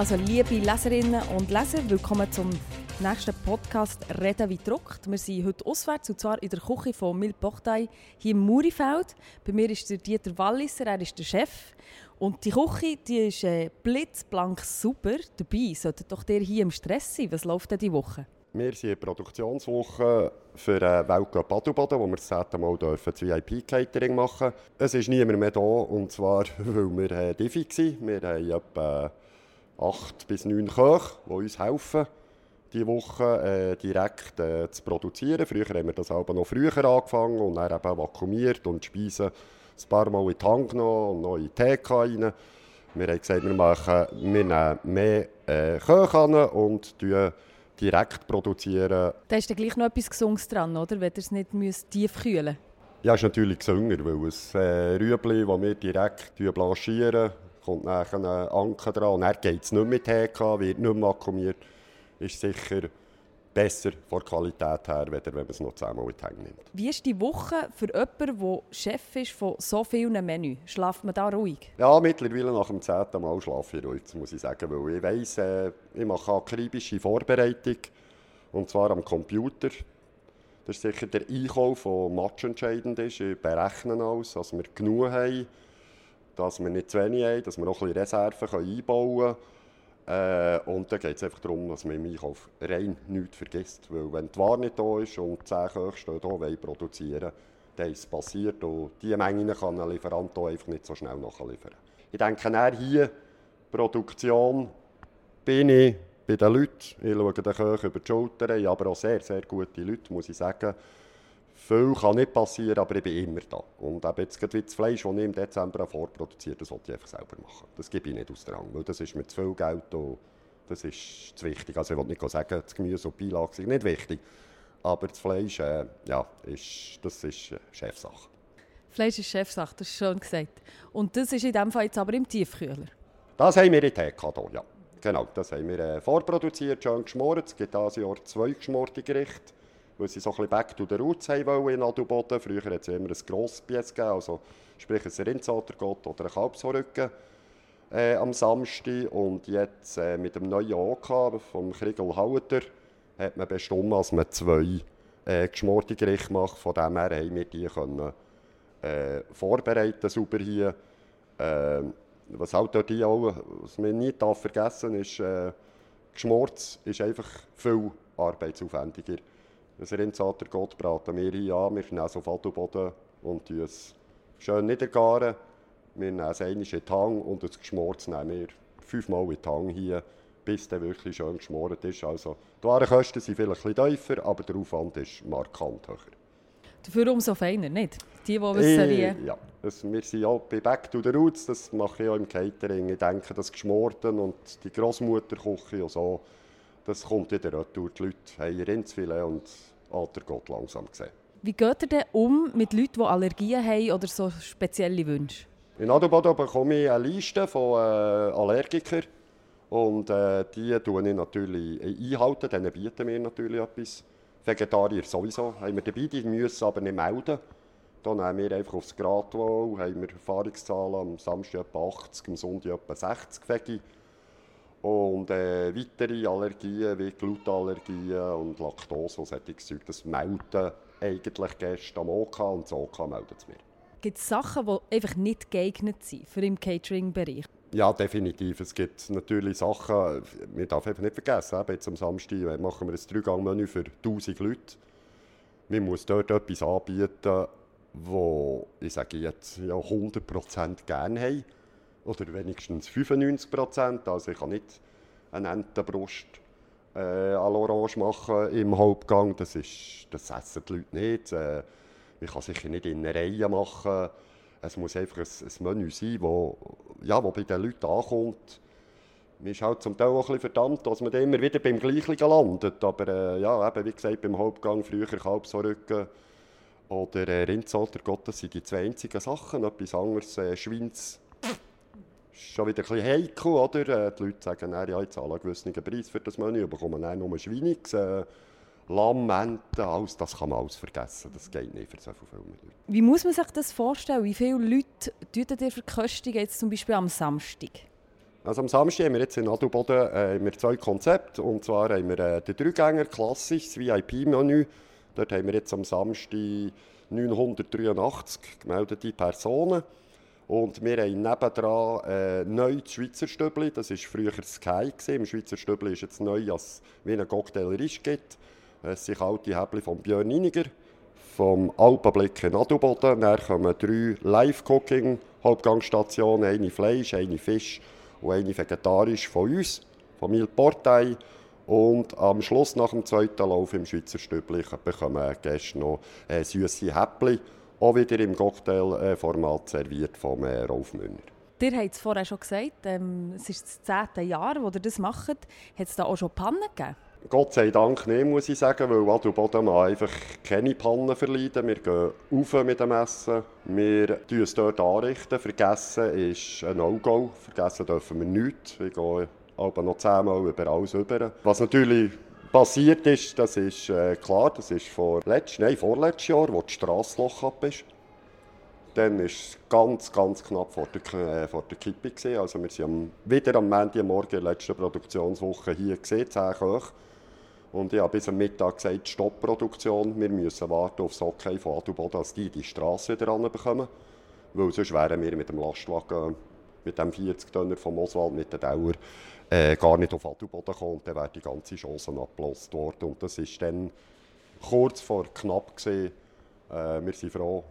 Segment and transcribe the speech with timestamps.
[0.00, 2.48] Also liebe Leserinnen und Leser, willkommen zum
[3.00, 5.10] nächsten Podcast «Reden wie druckt».
[5.10, 9.14] Wir sind heute auswärts, und zwar in der Küche von Mil Portay hier im Murifeld.
[9.44, 11.50] Bei mir ist der Dieter Walliser, er ist der Chef.
[12.18, 15.16] Und die Küche die ist äh, blitzblank super.
[15.36, 17.30] Dabei solltet doch ihr hier im Stress sein.
[17.32, 18.26] Was läuft denn diese Woche?
[18.54, 23.12] Wir sind in der Produktionswoche für äh, Weltcup Baden-Baden, wo wir das zehnte Mal dürfen,
[23.12, 28.06] das VIP-Catering machen Es ist niemand mehr da, und zwar, weil wir äh, Diffi waren.
[28.08, 29.12] Wir haben etwa
[29.80, 32.06] acht bis neun Köche, die uns helfen,
[32.72, 35.44] diese Woche äh, direkt äh, zu produzieren.
[35.46, 39.26] Früher haben wir das aber noch früher angefangen und dann eben vakuumiert und die Speisen
[39.26, 42.32] ein paar Mal in die Hand genommen und noch in die TK rein.
[42.94, 46.94] Wir haben gesagt, wir, machen, wir nehmen mehr äh, Köche an und
[47.80, 49.12] direkt produzieren.
[49.28, 51.00] Da ist dann gleich noch etwas Gesundes dran, oder?
[51.00, 52.58] Wenn ihr es nicht tief kühlen müsst.
[53.02, 57.30] Ja, ist natürlich gesünder, weil ein äh, Rüebli, das wir direkt blanchieren,
[57.64, 61.02] kommt nachher ein Anker dran und dann geht es nicht mit TK, wird nicht mehr
[61.02, 61.56] vakuumiert,
[62.18, 62.82] ist sicher
[63.52, 66.60] besser von der Qualität her, wenn man es noch zehnmal in die Hände nimmt.
[66.72, 70.58] Wie ist die Woche für jemanden, der Chef ist von so vielen Menüs?
[70.66, 71.72] Schlaft man da ruhig?
[71.78, 75.38] Ja, mittlerweile nach dem zehnten Mal schlafe ich ruhig, muss ich sagen, weil ich weiss,
[75.38, 77.76] äh, ich mache akribische Vorbereitung
[78.52, 79.70] und zwar am Computer.
[80.66, 83.20] Das ist sicher der Einkauf, der matchentscheidend ist.
[83.20, 85.46] Ich berechne alles, dass wir genug haben
[86.36, 89.36] dass wir nicht zu wenig haben, dass wir noch ein bisschen Reserven einbauen können.
[90.06, 93.86] Äh, und dann geht es einfach darum, dass man im Einkauf rein nichts vergisst.
[93.90, 97.32] Weil wenn die Ware nicht da ist und 10 Köche hier wollen produzieren
[97.76, 98.62] dann ist es passiert.
[98.64, 101.72] Und diese Mengen kann ein Lieferant hier einfach nicht so schnell nachliefern.
[102.12, 103.10] Ich denke, hier
[103.70, 104.68] Produktion
[105.44, 106.96] bin ich bei den Leuten.
[107.02, 108.56] Ich schaue den Köchen über die Schulter.
[108.56, 110.74] Ich habe aber auch sehr, sehr gute Leute, muss ich sagen.
[111.60, 113.62] Viel kann nicht passieren, aber ich bin immer da.
[113.78, 117.06] Und eben jetzt gerade das Fleisch, das ich im Dezember vorproduziere, das wollte ich einfach
[117.06, 117.68] selber machen.
[117.76, 120.18] Das gebe ich nicht aus der Hand, weil das ist mit zu viel Geld und
[120.68, 121.76] das ist zu wichtig.
[121.76, 124.18] Also ich will nicht sagen, das Gemüse und Beilage sind nicht wichtig,
[124.82, 128.28] aber das Fleisch, äh, ja, ist, das ist Chefsache.
[128.88, 130.62] Fleisch ist Chefsache, das ist schön gesagt.
[130.92, 132.86] Und das ist in diesem Fall jetzt aber im Tiefkühler?
[133.36, 134.64] Das haben wir in hier, ja.
[135.00, 137.46] Genau, das haben wir äh, vorproduziert, schön geschmort.
[137.46, 139.59] Es gibt dieses Jahr zwei geschmorte Gerichte
[140.00, 142.40] weil sie so ein bisschen back to the roots haben wollen in Adelboden.
[142.40, 144.40] Früher hat es immer ein grosses Bies gegeben, also
[144.78, 147.10] sprich ein Rindsaltergott oder ein Kalbshorrücken
[147.92, 149.12] äh, am Samstag.
[149.12, 152.60] Und jetzt äh, mit dem neuen OK vom Kriegel Hauter
[153.18, 154.80] hat man bestimmt, dass man zwei
[155.26, 156.56] äh, geschmorte Gerichte macht.
[156.56, 158.12] Von dem her haben wir die können,
[158.82, 160.74] äh, vorbereiten, sauber hier.
[161.38, 161.82] Äh,
[162.32, 165.52] was halt dort auch, was man nie vergessen darf, ist, äh,
[166.12, 169.16] geschmort ist einfach viel arbeitsaufwendiger.
[169.80, 171.74] Ein Rindsater Gott braten wir hier an.
[171.74, 172.92] Wir nehmen es auf Adelboden
[173.22, 173.94] und es
[174.38, 175.34] schön niedergaren.
[175.94, 178.48] Wir nehmen es einmal in den Hang und das Geschmort nehmen wir
[178.84, 180.02] fünfmal in den Hang hier,
[180.44, 182.04] bis der wirklich schön geschmort ist.
[182.04, 185.96] Also, die Warenkosten sind vielleicht ein bisschen tiefer, aber der Aufwand ist markant höher.
[186.82, 187.96] Dafür umso feiner, nicht?
[188.26, 188.80] Die, die wissen.
[188.80, 192.16] Äh, ja, das, wir sind auch bei Back to the Roots, das mache ich auch
[192.16, 192.90] im Catering.
[192.90, 196.20] Ich denke, das Geschmorten und die Großmutterküche und so,
[196.84, 197.90] das kommt wieder retour.
[197.90, 199.42] Die Leute haben Rindsfilet und
[199.90, 201.10] Alter Gott langsam gesehen.
[201.42, 205.46] Wie geht ihr denn um mit Leuten, die Allergien haben oder so spezielle Wünsche?
[205.78, 209.04] In Adelboden bekomme ich eine Liste von äh, Allergikern.
[209.70, 214.04] Und äh, die tue ich natürlich einhalten, denen bieten wir natürlich etwas.
[214.44, 217.38] Vegetarier sowieso haben wir dabei, die müssen aber nicht melden.
[218.02, 222.72] Dann nehmen wir einfach aufs Gradwohl, haben wir Erfahrungszahlen am Samstag etwa 80, am Sonntag
[222.72, 223.80] etwa 60 Vegi.
[224.82, 232.00] Und äh, weitere Allergien wie Glutenallergien und Laktose und solche Zeug, das melden eigentlich Gäste
[232.00, 233.56] am OK und das OK meldet es mir.
[234.00, 237.44] Gibt es Sachen, die einfach nicht geeignet sind für im Catering-Bereich?
[237.72, 238.60] Ja, definitiv.
[238.60, 240.22] Es gibt natürlich Sachen,
[240.54, 244.76] man darf einfach nicht vergessen, jetzt am Samstag machen wir ein Dreigang-Menü für 1000 Leute.
[245.68, 247.46] Man muss dort etwas anbieten,
[247.92, 251.44] wo ich sage jetzt ja, 100% gerne haben
[252.04, 254.08] oder wenigstens 95 Prozent.
[254.08, 254.80] Also ich kann nicht
[255.32, 256.26] eine Entenbrust
[256.94, 259.36] äh, à l'orange machen im Hauptgang.
[259.36, 261.32] Das, ist, das essen die Leute nicht.
[261.32, 261.62] Äh,
[262.20, 264.10] ich kann sicher nicht in einer Reihe machen.
[264.62, 266.56] Es muss einfach ein, ein Menü sein, das wo,
[267.02, 268.60] ja, wo bei den Leuten ankommt.
[269.38, 272.84] Man ist halt zum Teil auch ein verdammt, dass man immer wieder beim Gleichen landet.
[272.84, 276.06] Aber äh, ja, eben, wie gesagt, beim Hauptgang früher Kalbsrücken
[276.90, 279.64] oder äh, Rindsalter Gott, das sind die zwei einzigen Sachen.
[279.64, 281.20] Etwas anderes, äh, Schweins
[282.40, 284.06] schon wieder ein bisschen heikel, oder?
[284.06, 287.18] Äh, die Leute sagen, ja, ich zahle einen gewissen Preis für das Menü, bekommen dann
[287.18, 288.24] nur Schweinigs, äh,
[288.88, 291.30] Lamm, Enten, alles, das kann man alles vergessen.
[291.32, 292.74] Das geht nicht für so viele Leute.
[292.88, 294.24] Wie muss man sich das vorstellen?
[294.24, 297.70] Wie viele Leute tun ihr verköstigen, jetzt zum Beispiel am Samstag?
[298.42, 301.40] Also am Samstag haben wir jetzt in Adelboden äh, zwei Konzepte.
[301.40, 304.66] Und zwar haben wir äh, den Dreigänger, klassisch, das VIP-Menü.
[305.14, 306.72] Dort haben wir jetzt am Samstag
[307.10, 309.84] 983 gemeldete Personen.
[310.50, 313.70] Und wir haben nebendran äh, neu das Schweizer Stübli.
[313.70, 314.90] Das war früher Sky.
[314.90, 315.14] Gewesen.
[315.14, 318.36] Im Schweizer Stübli ist jetzt neu, als wie ein Cocktail Risch gibt.
[318.82, 320.64] Es sind alte Häbli von Björn Iniger,
[321.36, 323.20] vom Alpenblick in Adelboden.
[323.20, 327.80] Dann kommen drei Live-Cooking-Hauptgangstationen, eine Fleisch, eine Fisch
[328.20, 329.82] und eine vegetarisch von uns,
[330.18, 331.16] von Mil Portei.
[331.68, 336.92] Und am Schluss, nach dem zweiten Lauf im Schweizer Stübli, bekommen Gäste noch äh, süße
[336.92, 337.38] Häppchen,
[337.80, 341.18] auch wieder im Cocktailformat serviert vom äh, Rolf Münner.
[341.62, 344.98] Ihr habt es vorher schon gesagt, ähm, es ist das zehnte Jahr, wo ihr das
[344.98, 345.28] macht.
[345.28, 345.38] Hat
[345.78, 346.96] es da auch schon Pannen gegeben?
[347.28, 350.10] Gott sei Dank nicht, muss ich sagen, weil Adelboden einfach
[350.42, 351.66] keine Pannen verleiden.
[351.66, 355.38] Wir gehen rauf mit dem Essen, wir richten es dort anrichten.
[355.38, 358.80] Vergessen ist ein No-Go, vergessen dürfen wir nichts.
[358.80, 359.28] Wir gehen
[359.58, 361.32] aber noch zehnmal über alles über.
[361.42, 362.12] Was natürlich
[362.52, 366.72] passiert ist, das ist äh, klar, das ist vor letzt, nein, vorletztes Jahr, wo das
[366.72, 367.84] Strassloch ab ist.
[368.94, 372.10] Dann war es ganz, ganz knapp vor der, äh, vor der Kippe.
[372.10, 372.38] Gewesen.
[372.38, 376.92] Also wir am, wieder am Montagmorgen letzten Produktionswoche hier gesehen, 10 Köche.
[377.72, 381.78] Und ich habe bis am Mittag gesagt, Stoppproduktion, wir müssen warten auf das Okay von
[381.78, 383.86] Adelboden, dass die die Straße wieder ranbekommen.
[384.54, 386.34] Weil sonst wären wir mit dem Lastwagen,
[386.84, 388.94] mit dem 40-Tonner vom Oswald, mit der Dauer,
[389.50, 390.94] äh, gar nicht auf Adelboden gekommen.
[390.94, 393.04] Und dann wäre die ganze Chance abgelöst worden.
[393.10, 393.90] Und das war dann
[394.62, 395.72] kurz vor knapp.
[395.86, 396.10] Äh,
[396.70, 397.64] wir sind froh,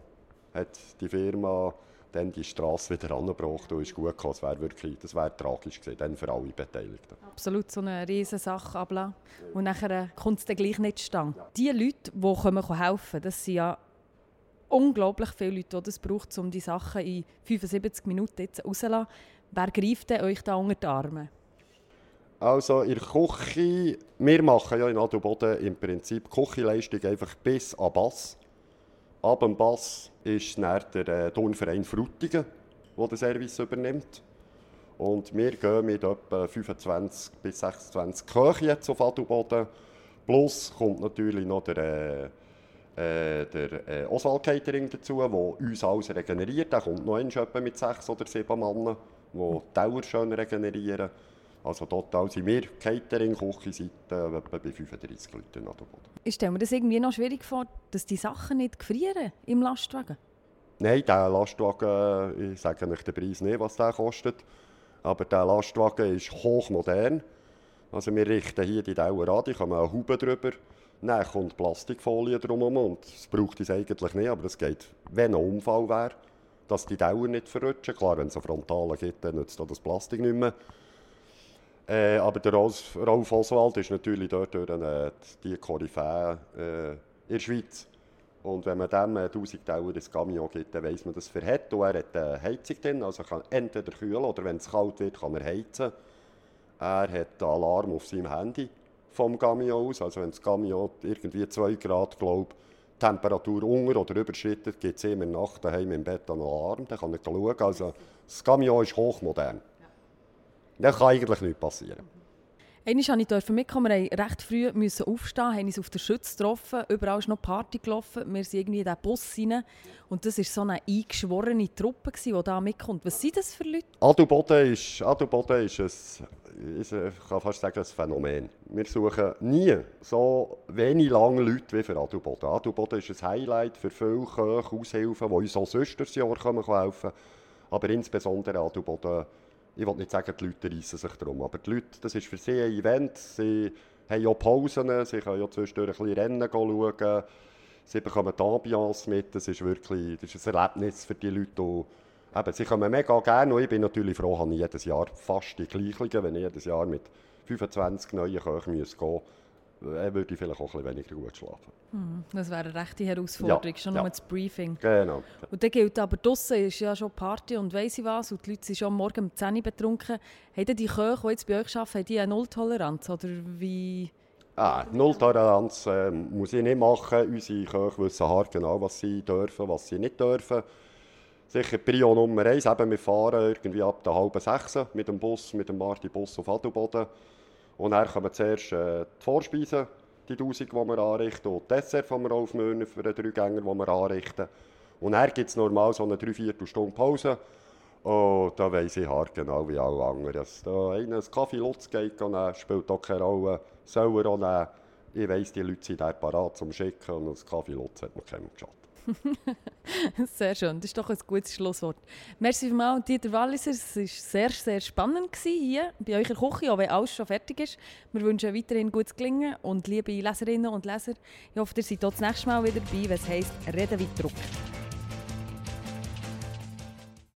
[0.54, 0.68] hat
[1.00, 1.74] die Firma
[2.12, 4.34] dann die Straße wieder angebracht und ist gut gekommen.
[4.34, 7.16] Das wäre wirklich, das wäre tragisch gewesen, dann für alle Beteiligten.
[7.24, 9.14] Absolut, so eine riesige Sache ablassen.
[9.54, 11.38] Und nachher kommt es dann gleich nicht zustande.
[11.38, 11.48] Ja.
[11.56, 13.78] Die Leute, die kommen helfen, das sind ja
[14.68, 19.06] unglaublich viele Leute, die das braucht, um die Sachen in 75 Minuten rauszulassen.
[19.52, 21.28] Wer greift denn euch da unter die Arme?
[22.40, 28.38] Also der Küche, wir machen ja in Adelboden im Prinzip Küchenleistung einfach bis an Bass.
[29.20, 32.46] Ab dem Bass ist dann der äh, Turnverein Frutigen,
[32.96, 34.22] der den Service übernimmt.
[34.96, 39.66] Und wir gehen mit etwa 25 bis 26 Köchen jetzt auf Adelboden.
[40.24, 41.76] Plus kommt natürlich noch der,
[42.96, 46.72] äh, äh der äh, Oswald Catering dazu, der uns alles regeneriert.
[46.72, 48.96] Der kommt noch einmal mit sechs oder sieben Männern,
[49.34, 51.10] die die Dauer schön regenerieren.
[51.62, 56.10] Also total sind wir Catering, Küchenseite etwa bei 35 Leuten an der Boden.
[56.24, 60.16] Ich stelle mir das irgendwie noch schwierig vor, dass die Sachen nicht gefrieren im Lastwagen?
[60.78, 64.36] Nein, der Lastwagen, ich sage nicht den Preis nicht, was der kostet,
[65.02, 67.22] aber der Lastwagen ist hochmodern.
[67.92, 70.52] Also wir richten hier die Dauer an, die kommen eine Haube drüber,
[71.02, 75.42] dann kommt Plastikfolie drumherum und das braucht es eigentlich nicht, aber das geht, wenn ein
[75.42, 76.12] Unfall wäre,
[76.68, 77.94] dass die Dauer nicht verrutschen.
[77.94, 80.54] Klar, wenn es eine Frontale gibt, dann nützt das Plastik nicht mehr.
[81.90, 84.70] Äh, aber der Rolf, Rolf Oswald ist natürlich dort durch
[85.42, 86.98] die Koryphäe äh, in
[87.28, 87.88] der Schweiz.
[88.44, 91.74] Und wenn man dem 1000 Dauer ins Camion gibt, dann weiss man, dass er hat.
[91.74, 95.18] Und er hat eine Heizung drin, also kann entweder kühlen oder wenn es kalt wird,
[95.18, 95.90] kann er heizen.
[96.78, 97.10] Er hat
[97.42, 98.68] einen Alarm auf seinem Handy
[99.10, 100.00] vom Camion aus.
[100.00, 102.54] Also wenn das Camion irgendwie 2 Grad, glaube
[103.00, 106.86] Temperatur unter oder überschritten, gibt es immer Nacht daheim im Bett einen Alarm.
[106.86, 107.58] Dann kann er schauen.
[107.58, 107.94] Also
[108.24, 109.60] das Camion ist hochmodern.
[110.80, 112.08] Da kann eigentlich nichts passieren.
[112.86, 116.34] Einmal durfte ich mitkommen, wir mussten recht früh müssen aufstehen, haben uns auf der Schütze
[116.34, 119.64] getroffen, überall ist noch Party gelaufen, wir sind irgendwie in diesen Bus rein
[120.08, 123.04] und das war so eine eingeschworene Truppe, die da mitkommt.
[123.04, 123.84] Was sind das für Leute?
[124.00, 126.26] Adelboden ist, Adelboden ist ein,
[126.80, 126.90] ich
[127.28, 128.48] kann fast sagen, ein Phänomen.
[128.70, 132.48] Wir suchen nie so wenig lange Leute wie für Adelboden.
[132.48, 136.62] Adelboden ist ein Highlight für viele Köche, Aushilfen, die uns auch sonst das Jahr helfen
[136.62, 137.12] können,
[137.70, 139.26] aber insbesondere Adelboden
[139.76, 142.36] ich will nicht sagen, die Leute reissen sich darum, aber die Leute, das ist für
[142.36, 143.72] sie ein Event, sie
[144.08, 147.22] haben ja Pausen, sie können ja zwischendurch ein bisschen Rennen schauen,
[147.84, 151.50] sie bekommen die Ambiance mit, das ist wirklich das ist ein Erlebnis für die Leute,
[151.56, 153.54] die, eben, sie kommen mega gerne.
[153.54, 156.64] Und ich bin natürlich froh, habe ich jedes Jahr fast die gleichen, wenn ich jedes
[156.64, 157.02] Jahr mit
[157.46, 159.20] 25 neuen Köchen gehen müsste
[159.82, 161.72] äh, würde ich vielleicht auch ein bisschen weniger gut schlafen.
[161.92, 164.02] Hm, das wäre eine rechte Herausforderung, ja, schon ja.
[164.02, 164.76] nur das Briefing.
[164.80, 165.22] Genau.
[165.50, 168.50] Und dann gilt aber, draussen ist ja schon Party und weiss ich was, und die
[168.50, 170.18] Leute sind schon morgen um 10 Uhr betrunken.
[170.56, 173.10] Haben die Köche, die jetzt bei euch arbeiten, die eine Nulltoleranz?
[173.10, 174.10] Oder wie...
[174.56, 177.28] Ah, Nulltoleranz äh, muss ich nicht machen.
[177.28, 180.62] Unsere Köche wissen genau, was sie dürfen, was sie nicht dürfen.
[181.46, 185.52] Sicher Prio Nummer eins, eben, wir fahren irgendwie ab der halben sechs mit dem Bus,
[185.52, 187.06] mit dem Marti-Bus auf Adelboden.
[187.80, 189.86] Und dann kommen zuerst äh, die Vorspeisen,
[190.28, 193.66] die 1000, die wir anrichten, und die Dessert von wir aufmöhnen für den Dreigänger, die
[193.66, 194.48] wir anrichten.
[195.00, 197.38] Und dann gibt es normal so eine Dreiviertelstunde Pause.
[198.04, 200.34] Oh, da weiss ich hart genau wie alle anderen.
[200.34, 202.20] Dass da einer einen Kaffee Lutz geht,
[202.54, 203.60] spielt auch keine Rolle.
[203.86, 204.66] Soll er auch nehmen.
[205.12, 208.22] Ich weiss, die Leute sind da parat zum Schicken und ein Kaffee Lutz hat mir
[208.22, 208.74] keinem geschadet.
[210.34, 211.96] sehr schön, das ist doch ein gutes Schlusswort.
[212.38, 213.72] Merci vielmals, Dieter Walliser.
[213.72, 217.78] Es war sehr, sehr spannend hier bei der Küche, auch wenn alles schon fertig ist.
[218.12, 221.12] Wir wünschen weiterhin gutes Gelingen und liebe Leserinnen und Leser,
[221.54, 224.08] ich hoffe, ihr seid auch das nächste Mal wieder dabei, wenn es heisst «Reden wie
[224.20, 224.32] Druck».